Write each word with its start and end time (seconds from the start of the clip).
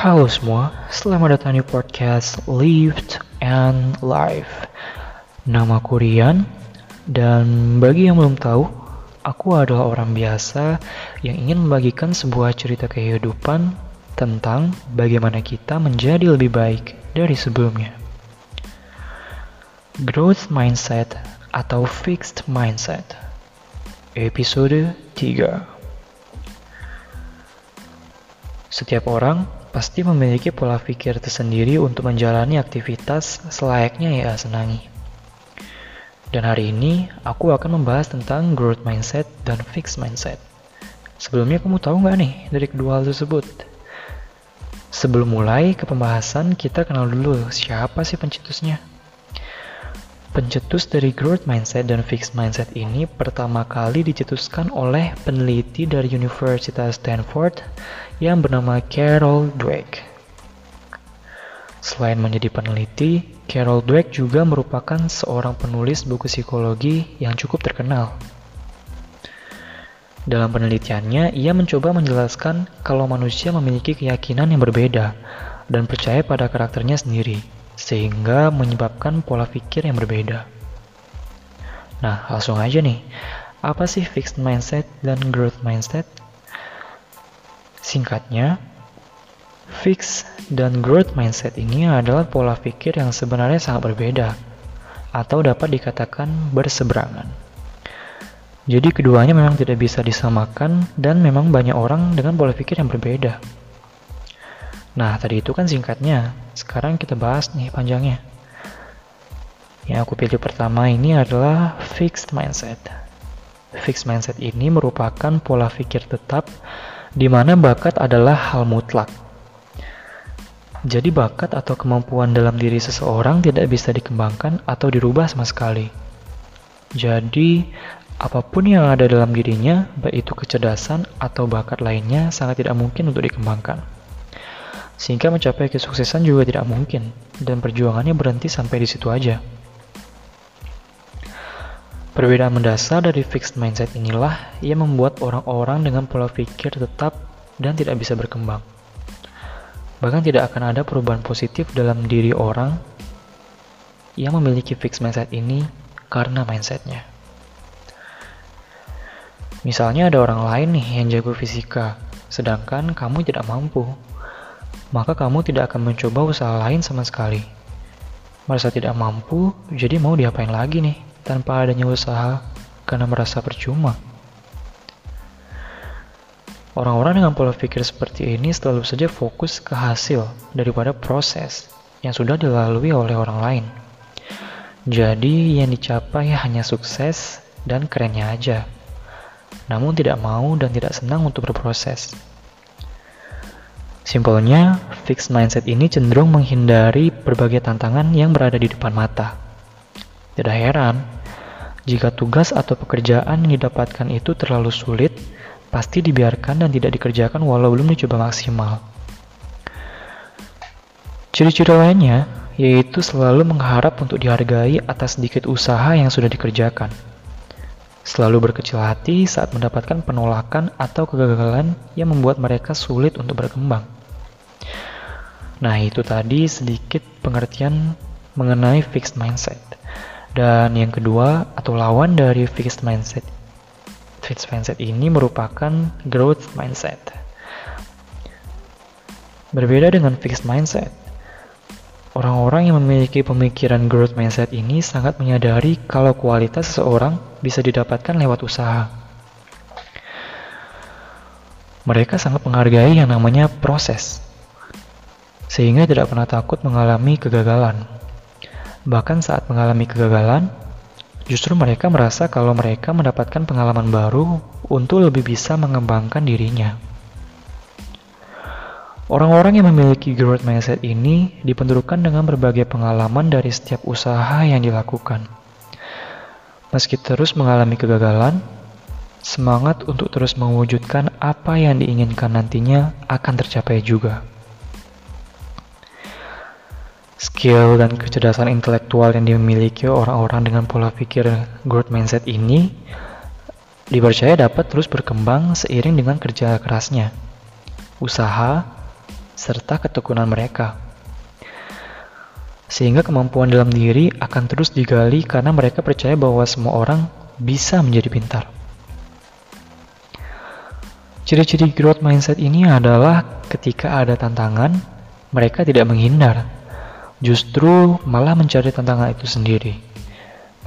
Halo 0.00 0.24
semua, 0.32 0.72
selamat 0.88 1.36
datang 1.36 1.60
di 1.60 1.60
podcast 1.60 2.40
Lived 2.48 3.20
and 3.44 4.00
Life. 4.00 4.48
Namaku 5.44 6.00
Rian, 6.00 6.48
dan 7.04 7.76
bagi 7.84 8.08
yang 8.08 8.16
belum 8.16 8.40
tahu, 8.40 8.64
aku 9.20 9.60
adalah 9.60 9.92
orang 9.92 10.16
biasa 10.16 10.80
yang 11.20 11.36
ingin 11.36 11.68
membagikan 11.68 12.16
sebuah 12.16 12.56
cerita 12.56 12.88
kehidupan 12.88 13.76
tentang 14.16 14.72
bagaimana 14.96 15.44
kita 15.44 15.76
menjadi 15.76 16.32
lebih 16.32 16.48
baik 16.48 16.96
dari 17.12 17.36
sebelumnya. 17.36 17.92
Growth 20.00 20.48
Mindset 20.48 21.12
atau 21.52 21.84
Fixed 21.84 22.48
Mindset 22.48 23.04
Episode 24.16 24.96
3 25.12 25.60
Setiap 28.72 29.04
orang 29.04 29.59
pasti 29.70 30.02
memiliki 30.02 30.50
pola 30.50 30.82
pikir 30.82 31.22
tersendiri 31.22 31.78
untuk 31.78 32.10
menjalani 32.10 32.58
aktivitas 32.58 33.46
selayaknya 33.54 34.26
ya 34.26 34.34
senangi. 34.34 34.90
Dan 36.30 36.46
hari 36.46 36.70
ini 36.70 37.10
aku 37.26 37.50
akan 37.50 37.82
membahas 37.82 38.10
tentang 38.10 38.54
growth 38.54 38.82
mindset 38.86 39.26
dan 39.42 39.58
fixed 39.62 39.98
mindset. 39.98 40.38
Sebelumnya 41.18 41.58
kamu 41.62 41.78
tahu 41.82 42.02
nggak 42.02 42.16
nih 42.18 42.32
dari 42.50 42.66
kedua 42.70 42.98
hal 42.98 43.06
tersebut? 43.06 43.46
Sebelum 44.90 45.30
mulai 45.30 45.78
ke 45.78 45.86
pembahasan, 45.86 46.58
kita 46.58 46.82
kenal 46.82 47.06
dulu 47.06 47.50
siapa 47.54 48.02
sih 48.02 48.18
pencetusnya. 48.18 48.89
Pencetus 50.30 50.86
dari 50.86 51.10
growth 51.10 51.50
mindset 51.50 51.90
dan 51.90 52.06
fixed 52.06 52.38
mindset 52.38 52.70
ini 52.78 53.02
pertama 53.02 53.66
kali 53.66 54.06
dicetuskan 54.06 54.70
oleh 54.70 55.10
peneliti 55.26 55.90
dari 55.90 56.06
Universitas 56.06 57.02
Stanford 57.02 57.58
yang 58.22 58.38
bernama 58.38 58.78
Carol 58.78 59.50
Dweck. 59.50 60.06
Selain 61.82 62.14
menjadi 62.14 62.46
peneliti, 62.46 63.26
Carol 63.50 63.82
Dweck 63.82 64.14
juga 64.14 64.46
merupakan 64.46 65.02
seorang 65.10 65.58
penulis 65.58 66.06
buku 66.06 66.30
psikologi 66.30 67.18
yang 67.18 67.34
cukup 67.34 67.66
terkenal. 67.66 68.14
Dalam 70.30 70.54
penelitiannya, 70.54 71.34
ia 71.34 71.50
mencoba 71.50 71.90
menjelaskan 71.90 72.70
kalau 72.86 73.10
manusia 73.10 73.50
memiliki 73.50 73.98
keyakinan 73.98 74.54
yang 74.54 74.62
berbeda 74.62 75.10
dan 75.66 75.90
percaya 75.90 76.22
pada 76.22 76.46
karakternya 76.46 77.02
sendiri 77.02 77.59
sehingga 77.80 78.52
menyebabkan 78.52 79.24
pola 79.24 79.48
pikir 79.48 79.88
yang 79.88 79.96
berbeda. 79.96 80.44
Nah, 82.04 82.28
langsung 82.28 82.60
aja 82.60 82.84
nih. 82.84 83.00
Apa 83.64 83.88
sih 83.88 84.04
fixed 84.04 84.36
mindset 84.36 84.84
dan 85.00 85.16
growth 85.32 85.64
mindset? 85.64 86.04
Singkatnya, 87.80 88.60
fixed 89.80 90.28
dan 90.52 90.84
growth 90.84 91.16
mindset 91.16 91.56
ini 91.56 91.88
adalah 91.88 92.28
pola 92.28 92.56
pikir 92.56 93.00
yang 93.00 93.12
sebenarnya 93.16 93.60
sangat 93.60 93.92
berbeda 93.92 94.36
atau 95.12 95.40
dapat 95.40 95.72
dikatakan 95.72 96.52
berseberangan. 96.52 97.28
Jadi 98.68 98.88
keduanya 98.92 99.32
memang 99.32 99.56
tidak 99.56 99.80
bisa 99.80 100.04
disamakan 100.04 100.84
dan 100.94 101.24
memang 101.24 101.48
banyak 101.48 101.74
orang 101.74 102.12
dengan 102.12 102.36
pola 102.36 102.52
pikir 102.52 102.78
yang 102.78 102.92
berbeda. 102.92 103.59
Nah, 104.98 105.14
tadi 105.22 105.38
itu 105.38 105.54
kan 105.54 105.70
singkatnya. 105.70 106.34
Sekarang 106.58 106.98
kita 106.98 107.14
bahas 107.14 107.54
nih 107.54 107.70
panjangnya. 107.70 108.18
Yang 109.86 110.00
aku 110.02 110.14
pilih 110.18 110.38
pertama 110.42 110.90
ini 110.90 111.14
adalah 111.14 111.78
fixed 111.78 112.34
mindset. 112.34 112.78
Fixed 113.70 114.06
mindset 114.10 114.38
ini 114.42 114.66
merupakan 114.66 115.38
pola 115.38 115.70
pikir 115.70 116.10
tetap 116.10 116.50
di 117.14 117.30
mana 117.30 117.54
bakat 117.54 118.02
adalah 118.02 118.34
hal 118.34 118.66
mutlak. 118.66 119.06
Jadi 120.82 121.12
bakat 121.12 121.54
atau 121.54 121.76
kemampuan 121.78 122.34
dalam 122.34 122.56
diri 122.56 122.80
seseorang 122.82 123.44
tidak 123.44 123.70
bisa 123.70 123.94
dikembangkan 123.94 124.64
atau 124.64 124.88
dirubah 124.90 125.28
sama 125.28 125.46
sekali. 125.46 125.86
Jadi, 126.90 127.62
apa 128.18 128.42
pun 128.42 128.66
yang 128.66 128.88
ada 128.90 129.06
dalam 129.06 129.30
dirinya, 129.30 129.86
baik 130.00 130.26
itu 130.26 130.32
kecerdasan 130.34 131.06
atau 131.22 131.46
bakat 131.46 131.78
lainnya, 131.84 132.32
sangat 132.34 132.64
tidak 132.64 132.74
mungkin 132.74 133.12
untuk 133.12 133.22
dikembangkan 133.22 133.99
sehingga 135.00 135.32
mencapai 135.32 135.72
kesuksesan 135.72 136.28
juga 136.28 136.44
tidak 136.44 136.68
mungkin, 136.68 137.08
dan 137.40 137.64
perjuangannya 137.64 138.12
berhenti 138.12 138.52
sampai 138.52 138.84
di 138.84 138.88
situ 138.88 139.08
aja. 139.08 139.40
Perbedaan 142.12 142.52
mendasar 142.52 143.08
dari 143.08 143.24
fixed 143.24 143.56
mindset 143.56 143.96
inilah 143.96 144.60
yang 144.60 144.84
membuat 144.84 145.24
orang-orang 145.24 145.88
dengan 145.88 146.04
pola 146.04 146.28
pikir 146.28 146.76
tetap 146.76 147.16
dan 147.56 147.72
tidak 147.72 147.96
bisa 147.96 148.12
berkembang. 148.12 148.60
Bahkan 150.04 150.20
tidak 150.20 150.52
akan 150.52 150.76
ada 150.76 150.84
perubahan 150.84 151.24
positif 151.24 151.72
dalam 151.72 152.04
diri 152.04 152.36
orang 152.36 152.76
yang 154.20 154.36
memiliki 154.36 154.76
fixed 154.76 155.00
mindset 155.00 155.32
ini 155.32 155.64
karena 156.12 156.44
mindsetnya. 156.44 157.08
Misalnya 159.64 160.12
ada 160.12 160.20
orang 160.20 160.44
lain 160.44 160.68
nih 160.76 160.86
yang 161.00 161.06
jago 161.08 161.32
fisika, 161.32 161.96
sedangkan 162.28 162.92
kamu 162.92 163.24
tidak 163.24 163.48
mampu 163.48 163.88
maka 164.90 165.14
kamu 165.14 165.46
tidak 165.46 165.70
akan 165.70 165.90
mencoba 165.94 166.30
usaha 166.30 166.58
lain 166.58 166.82
sama 166.82 167.06
sekali. 167.06 167.42
Merasa 168.50 168.74
tidak 168.74 168.94
mampu, 168.98 169.54
jadi 169.70 170.02
mau 170.02 170.18
diapain 170.18 170.50
lagi 170.50 170.82
nih 170.82 170.98
tanpa 171.22 171.62
adanya 171.62 171.86
usaha 171.86 172.42
karena 172.82 173.06
merasa 173.06 173.38
percuma. 173.38 173.94
Orang-orang 176.74 177.22
dengan 177.22 177.34
pola 177.34 177.50
pikir 177.50 177.82
seperti 177.82 178.34
ini 178.34 178.54
selalu 178.54 178.86
saja 178.86 179.10
fokus 179.10 179.58
ke 179.58 179.74
hasil 179.74 180.26
daripada 180.54 180.94
proses 180.94 181.66
yang 182.00 182.14
sudah 182.14 182.38
dilalui 182.38 182.94
oleh 182.94 183.14
orang 183.18 183.38
lain. 183.38 183.64
Jadi 184.88 185.60
yang 185.60 185.68
dicapai 185.68 186.32
hanya 186.32 186.64
sukses 186.64 187.42
dan 187.68 187.84
kerennya 187.84 188.32
aja. 188.32 188.58
Namun 189.68 189.92
tidak 189.92 190.18
mau 190.22 190.56
dan 190.56 190.72
tidak 190.72 190.96
senang 190.96 191.26
untuk 191.26 191.46
berproses. 191.46 192.16
Simpelnya, 194.00 194.80
fixed 195.04 195.28
mindset 195.28 195.68
ini 195.68 195.86
cenderung 195.86 196.32
menghindari 196.32 197.12
berbagai 197.12 197.60
tantangan 197.60 198.10
yang 198.16 198.32
berada 198.32 198.56
di 198.56 198.66
depan 198.66 198.90
mata. 198.96 199.36
Tidak 200.34 200.56
heran, 200.56 201.04
jika 201.84 202.08
tugas 202.12 202.52
atau 202.52 202.76
pekerjaan 202.76 203.44
yang 203.44 203.60
didapatkan 203.60 204.08
itu 204.08 204.32
terlalu 204.36 204.72
sulit, 204.72 205.12
pasti 205.68 206.00
dibiarkan 206.00 206.64
dan 206.64 206.70
tidak 206.72 206.96
dikerjakan 206.96 207.44
walau 207.44 207.72
belum 207.72 207.92
dicoba 207.92 208.30
maksimal. 208.30 208.80
Ciri-ciri 211.30 211.72
lainnya 211.72 212.26
yaitu 212.60 213.00
selalu 213.00 213.48
mengharap 213.48 213.96
untuk 214.04 214.20
dihargai 214.20 214.84
atas 214.84 215.16
sedikit 215.16 215.48
usaha 215.48 215.96
yang 215.96 216.12
sudah 216.12 216.28
dikerjakan 216.28 216.92
selalu 218.02 218.50
berkecil 218.50 218.80
hati 218.80 219.28
saat 219.28 219.52
mendapatkan 219.52 220.00
penolakan 220.02 220.72
atau 220.80 221.04
kegagalan 221.04 221.76
yang 221.94 222.10
membuat 222.10 222.40
mereka 222.40 222.72
sulit 222.72 223.20
untuk 223.20 223.38
berkembang. 223.38 223.84
Nah, 225.60 225.76
itu 225.76 226.00
tadi 226.00 226.48
sedikit 226.48 227.04
pengertian 227.20 227.92
mengenai 228.32 228.80
fixed 228.80 229.20
mindset. 229.20 229.60
Dan 230.32 230.72
yang 230.78 230.88
kedua 230.94 231.52
atau 231.52 231.76
lawan 231.76 232.16
dari 232.16 232.48
fixed 232.48 232.80
mindset. 232.80 233.26
Fixed 234.24 234.48
mindset 234.48 234.78
ini 234.80 235.12
merupakan 235.12 235.92
growth 236.08 236.56
mindset. 236.56 236.98
Berbeda 239.50 239.90
dengan 239.90 240.14
fixed 240.14 240.46
mindset, 240.46 240.94
orang-orang 242.14 242.70
yang 242.70 242.76
memiliki 242.82 243.22
pemikiran 243.22 243.86
growth 243.86 244.18
mindset 244.18 244.50
ini 244.50 244.82
sangat 244.82 245.22
menyadari 245.22 245.78
kalau 245.86 246.14
kualitas 246.14 246.74
seseorang 246.74 247.18
bisa 247.38 247.62
didapatkan 247.62 248.18
lewat 248.18 248.40
usaha. 248.42 248.90
Mereka 251.86 252.20
sangat 252.20 252.44
menghargai 252.44 252.98
yang 252.98 253.08
namanya 253.08 253.48
proses 253.48 254.20
sehingga 255.50 255.82
tidak 255.82 256.10
pernah 256.10 256.30
takut 256.30 256.62
mengalami 256.62 257.18
kegagalan. 257.18 257.82
Bahkan 258.86 259.18
saat 259.18 259.50
mengalami 259.50 259.90
kegagalan, 259.90 260.46
justru 261.26 261.58
mereka 261.58 261.90
merasa 261.90 262.30
kalau 262.30 262.54
mereka 262.54 262.94
mendapatkan 262.94 263.42
pengalaman 263.42 263.90
baru 263.90 264.38
untuk 264.70 265.02
lebih 265.02 265.26
bisa 265.26 265.58
mengembangkan 265.58 266.22
dirinya. 266.22 266.89
Orang-orang 269.10 269.58
yang 269.58 269.66
memiliki 269.74 270.14
growth 270.14 270.46
mindset 270.46 270.86
ini 270.86 271.34
dibenturkan 271.42 271.98
dengan 271.98 272.22
berbagai 272.22 272.62
pengalaman 272.70 273.26
dari 273.26 273.50
setiap 273.50 273.82
usaha 273.82 274.46
yang 274.46 274.62
dilakukan. 274.62 275.26
Meski 276.70 276.94
terus 276.94 277.34
mengalami 277.34 277.74
kegagalan, 277.74 278.38
semangat 279.18 279.82
untuk 279.90 280.14
terus 280.14 280.38
mewujudkan 280.38 281.10
apa 281.18 281.58
yang 281.58 281.82
diinginkan 281.82 282.38
nantinya 282.38 282.94
akan 283.10 283.34
tercapai 283.34 283.82
juga. 283.82 284.22
Skill 287.18 287.82
dan 287.82 287.98
kecerdasan 287.98 288.46
intelektual 288.46 289.10
yang 289.10 289.26
dimiliki 289.26 289.90
orang-orang 289.90 290.46
dengan 290.46 290.70
pola 290.70 290.94
pikir 290.94 291.26
growth 291.66 291.90
mindset 291.90 292.30
ini 292.30 292.70
dipercaya 293.90 294.38
dapat 294.38 294.70
terus 294.70 294.86
berkembang 294.86 295.58
seiring 295.58 295.98
dengan 295.98 296.14
kerja 296.22 296.62
kerasnya, 296.62 297.10
usaha, 297.98 298.78
serta 299.40 299.80
ketekunan 299.80 300.28
mereka. 300.28 300.76
Sehingga 302.68 303.00
kemampuan 303.00 303.48
dalam 303.48 303.72
diri 303.72 304.12
akan 304.12 304.44
terus 304.44 304.68
digali 304.68 305.24
karena 305.24 305.48
mereka 305.48 305.80
percaya 305.80 306.12
bahwa 306.12 306.44
semua 306.44 306.76
orang 306.76 307.08
bisa 307.40 307.80
menjadi 307.80 308.12
pintar. 308.12 308.44
Ciri-ciri 311.24 311.72
growth 311.72 312.04
mindset 312.04 312.36
ini 312.36 312.68
adalah 312.68 313.40
ketika 313.48 313.96
ada 313.96 314.12
tantangan, 314.12 314.76
mereka 315.32 315.64
tidak 315.64 315.88
menghindar, 315.88 316.44
justru 317.24 317.96
malah 318.04 318.36
mencari 318.36 318.68
tantangan 318.68 319.16
itu 319.16 319.24
sendiri. 319.24 319.74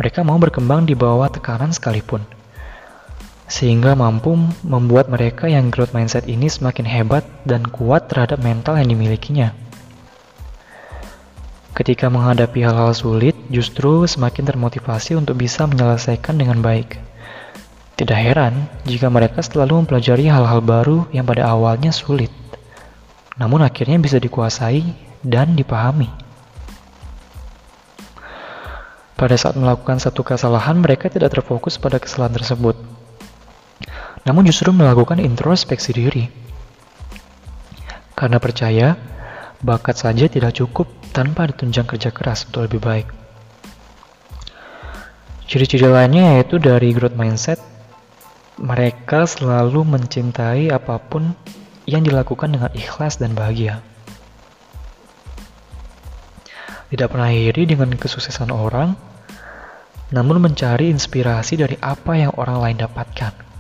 Mereka 0.02 0.26
mau 0.26 0.42
berkembang 0.42 0.90
di 0.90 0.98
bawah 0.98 1.30
tekanan 1.30 1.70
sekalipun, 1.70 2.26
sehingga 3.54 3.94
mampu 3.94 4.34
membuat 4.66 5.14
mereka 5.14 5.46
yang 5.46 5.70
growth 5.70 5.94
mindset 5.94 6.26
ini 6.26 6.50
semakin 6.50 6.90
hebat 6.90 7.22
dan 7.46 7.62
kuat 7.62 8.10
terhadap 8.10 8.42
mental 8.42 8.82
yang 8.82 8.90
dimilikinya. 8.90 9.54
Ketika 11.78 12.10
menghadapi 12.10 12.66
hal-hal 12.66 12.98
sulit, 12.98 13.38
justru 13.54 14.10
semakin 14.10 14.50
termotivasi 14.50 15.14
untuk 15.22 15.38
bisa 15.38 15.70
menyelesaikan 15.70 16.34
dengan 16.34 16.66
baik. 16.66 16.98
Tidak 17.94 18.18
heran 18.18 18.66
jika 18.90 19.14
mereka 19.14 19.46
selalu 19.46 19.86
mempelajari 19.86 20.26
hal-hal 20.26 20.58
baru 20.66 21.06
yang 21.14 21.30
pada 21.30 21.46
awalnya 21.46 21.94
sulit, 21.94 22.34
namun 23.38 23.62
akhirnya 23.62 24.02
bisa 24.02 24.18
dikuasai 24.18 24.82
dan 25.22 25.54
dipahami. 25.54 26.10
Pada 29.14 29.38
saat 29.38 29.54
melakukan 29.54 30.02
satu 30.02 30.26
kesalahan, 30.26 30.82
mereka 30.82 31.06
tidak 31.06 31.38
terfokus 31.38 31.78
pada 31.78 32.02
kesalahan 32.02 32.34
tersebut, 32.34 32.74
namun 34.24 34.48
justru 34.48 34.72
melakukan 34.72 35.20
introspeksi 35.20 35.92
diri. 35.92 36.26
Karena 38.16 38.40
percaya, 38.40 38.96
bakat 39.60 40.00
saja 40.00 40.32
tidak 40.32 40.56
cukup 40.56 40.88
tanpa 41.12 41.52
ditunjang 41.52 41.88
kerja 41.88 42.10
keras 42.12 42.48
untuk 42.48 42.68
lebih 42.68 42.80
baik. 42.80 43.08
Ciri-ciri 45.44 45.86
lainnya 45.86 46.40
yaitu 46.40 46.56
dari 46.58 46.96
growth 46.96 47.20
mindset 47.20 47.60
mereka 48.58 49.26
selalu 49.26 49.84
mencintai 49.84 50.70
apa 50.72 51.02
pun 51.02 51.36
yang 51.84 52.06
dilakukan 52.06 52.54
dengan 52.54 52.72
ikhlas 52.72 53.20
dan 53.20 53.36
bahagia. 53.36 53.84
Tidak 56.94 57.10
pernah 57.10 57.34
iri 57.34 57.66
dengan 57.66 57.90
kesuksesan 57.98 58.54
orang, 58.54 58.94
namun 60.14 60.38
mencari 60.38 60.94
inspirasi 60.94 61.58
dari 61.58 61.74
apa 61.82 62.14
yang 62.14 62.32
orang 62.38 62.62
lain 62.62 62.78
dapatkan. 62.86 63.53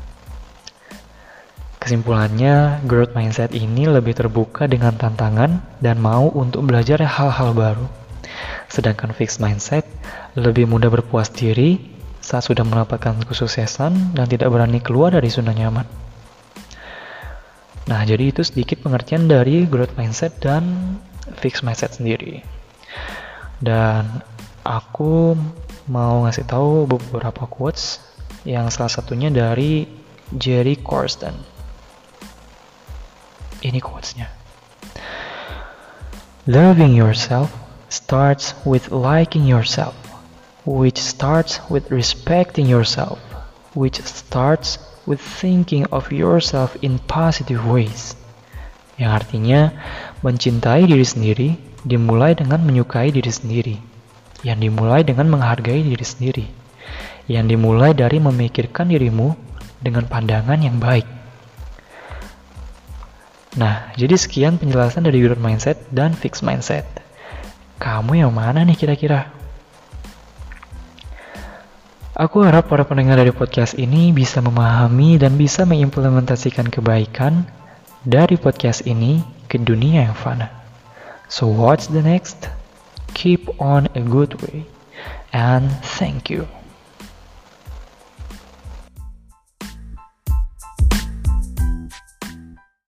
Kesimpulannya, 1.83 2.79
growth 2.87 3.11
mindset 3.11 3.51
ini 3.51 3.83
lebih 3.91 4.15
terbuka 4.15 4.71
dengan 4.71 4.95
tantangan 4.95 5.59
dan 5.83 5.99
mau 5.99 6.31
untuk 6.31 6.63
belajar 6.63 7.03
hal-hal 7.03 7.51
baru. 7.51 7.83
Sedangkan 8.71 9.11
fixed 9.11 9.43
mindset 9.43 9.83
lebih 10.39 10.63
mudah 10.63 10.87
berpuas 10.87 11.27
diri 11.27 11.83
saat 12.23 12.47
sudah 12.47 12.63
mendapatkan 12.63 13.19
kesuksesan 13.27 14.15
dan 14.15 14.25
tidak 14.31 14.47
berani 14.47 14.79
keluar 14.79 15.11
dari 15.11 15.27
zona 15.27 15.51
nyaman. 15.51 15.83
Nah, 17.91 18.01
jadi 18.07 18.31
itu 18.31 18.47
sedikit 18.47 18.79
pengertian 18.79 19.27
dari 19.27 19.67
growth 19.67 19.99
mindset 19.99 20.39
dan 20.39 20.95
fixed 21.35 21.67
mindset 21.67 21.99
sendiri. 21.99 22.39
Dan 23.59 24.23
aku 24.63 25.35
mau 25.91 26.23
ngasih 26.23 26.47
tahu 26.47 26.87
beberapa 26.87 27.43
quotes 27.43 27.99
yang 28.47 28.71
salah 28.71 28.87
satunya 28.87 29.27
dari 29.27 29.83
Jerry 30.31 30.79
Corsten. 30.79 31.52
Ini 33.73 33.81
quotesnya. 33.81 34.29
Loving 36.45 36.93
yourself 36.93 37.49
starts 37.89 38.53
with 38.61 38.93
liking 38.93 39.49
yourself 39.49 39.97
which 40.63 40.95
starts 40.95 41.59
with 41.67 41.91
respecting 41.91 42.65
yourself, 42.65 43.19
which 43.75 43.99
starts 43.99 44.79
with 45.05 45.19
thinking 45.19 45.83
of 45.91 46.11
yourself 46.11 46.75
in 46.79 46.99
positive 47.11 47.67
ways. 47.67 48.15
Yang 48.95 49.11
artinya, 49.11 49.61
mencintai 50.23 50.87
diri 50.87 51.03
sendiri 51.03 51.49
dimulai 51.83 52.31
dengan 52.31 52.63
menyukai 52.63 53.11
diri 53.11 53.27
sendiri, 53.27 53.75
yang 54.47 54.63
dimulai 54.63 55.03
dengan 55.03 55.27
menghargai 55.27 55.83
diri 55.83 56.05
sendiri, 56.05 56.47
yang 57.27 57.51
dimulai 57.51 57.91
dari 57.91 58.23
memikirkan 58.23 58.87
dirimu 58.87 59.35
dengan 59.83 60.07
pandangan 60.07 60.63
yang 60.63 60.79
baik. 60.79 61.22
Nah, 63.53 63.93
jadi 63.93 64.17
sekian 64.17 64.57
penjelasan 64.57 65.05
dari 65.05 65.21
growth 65.21 65.37
mindset 65.37 65.77
dan 65.93 66.17
fixed 66.17 66.41
mindset. 66.41 66.85
Kamu 67.77 68.17
yang 68.17 68.33
mana 68.33 68.65
nih 68.65 68.73
kira-kira? 68.73 69.29
Aku 72.13 72.45
harap 72.45 72.69
para 72.69 72.85
pendengar 72.85 73.17
dari 73.17 73.33
podcast 73.33 73.73
ini 73.77 74.13
bisa 74.13 74.37
memahami 74.37 75.17
dan 75.17 75.33
bisa 75.33 75.65
mengimplementasikan 75.65 76.69
kebaikan 76.69 77.45
dari 78.05 78.37
podcast 78.37 78.85
ini 78.85 79.21
ke 79.49 79.57
dunia 79.57 80.09
yang 80.09 80.17
fana. 80.17 80.49
So 81.29 81.49
what's 81.49 81.89
the 81.89 82.05
next? 82.05 82.49
Keep 83.17 83.57
on 83.57 83.89
a 83.97 84.01
good 84.01 84.37
way. 84.45 84.65
And 85.33 85.73
thank 85.97 86.29
you. 86.29 86.45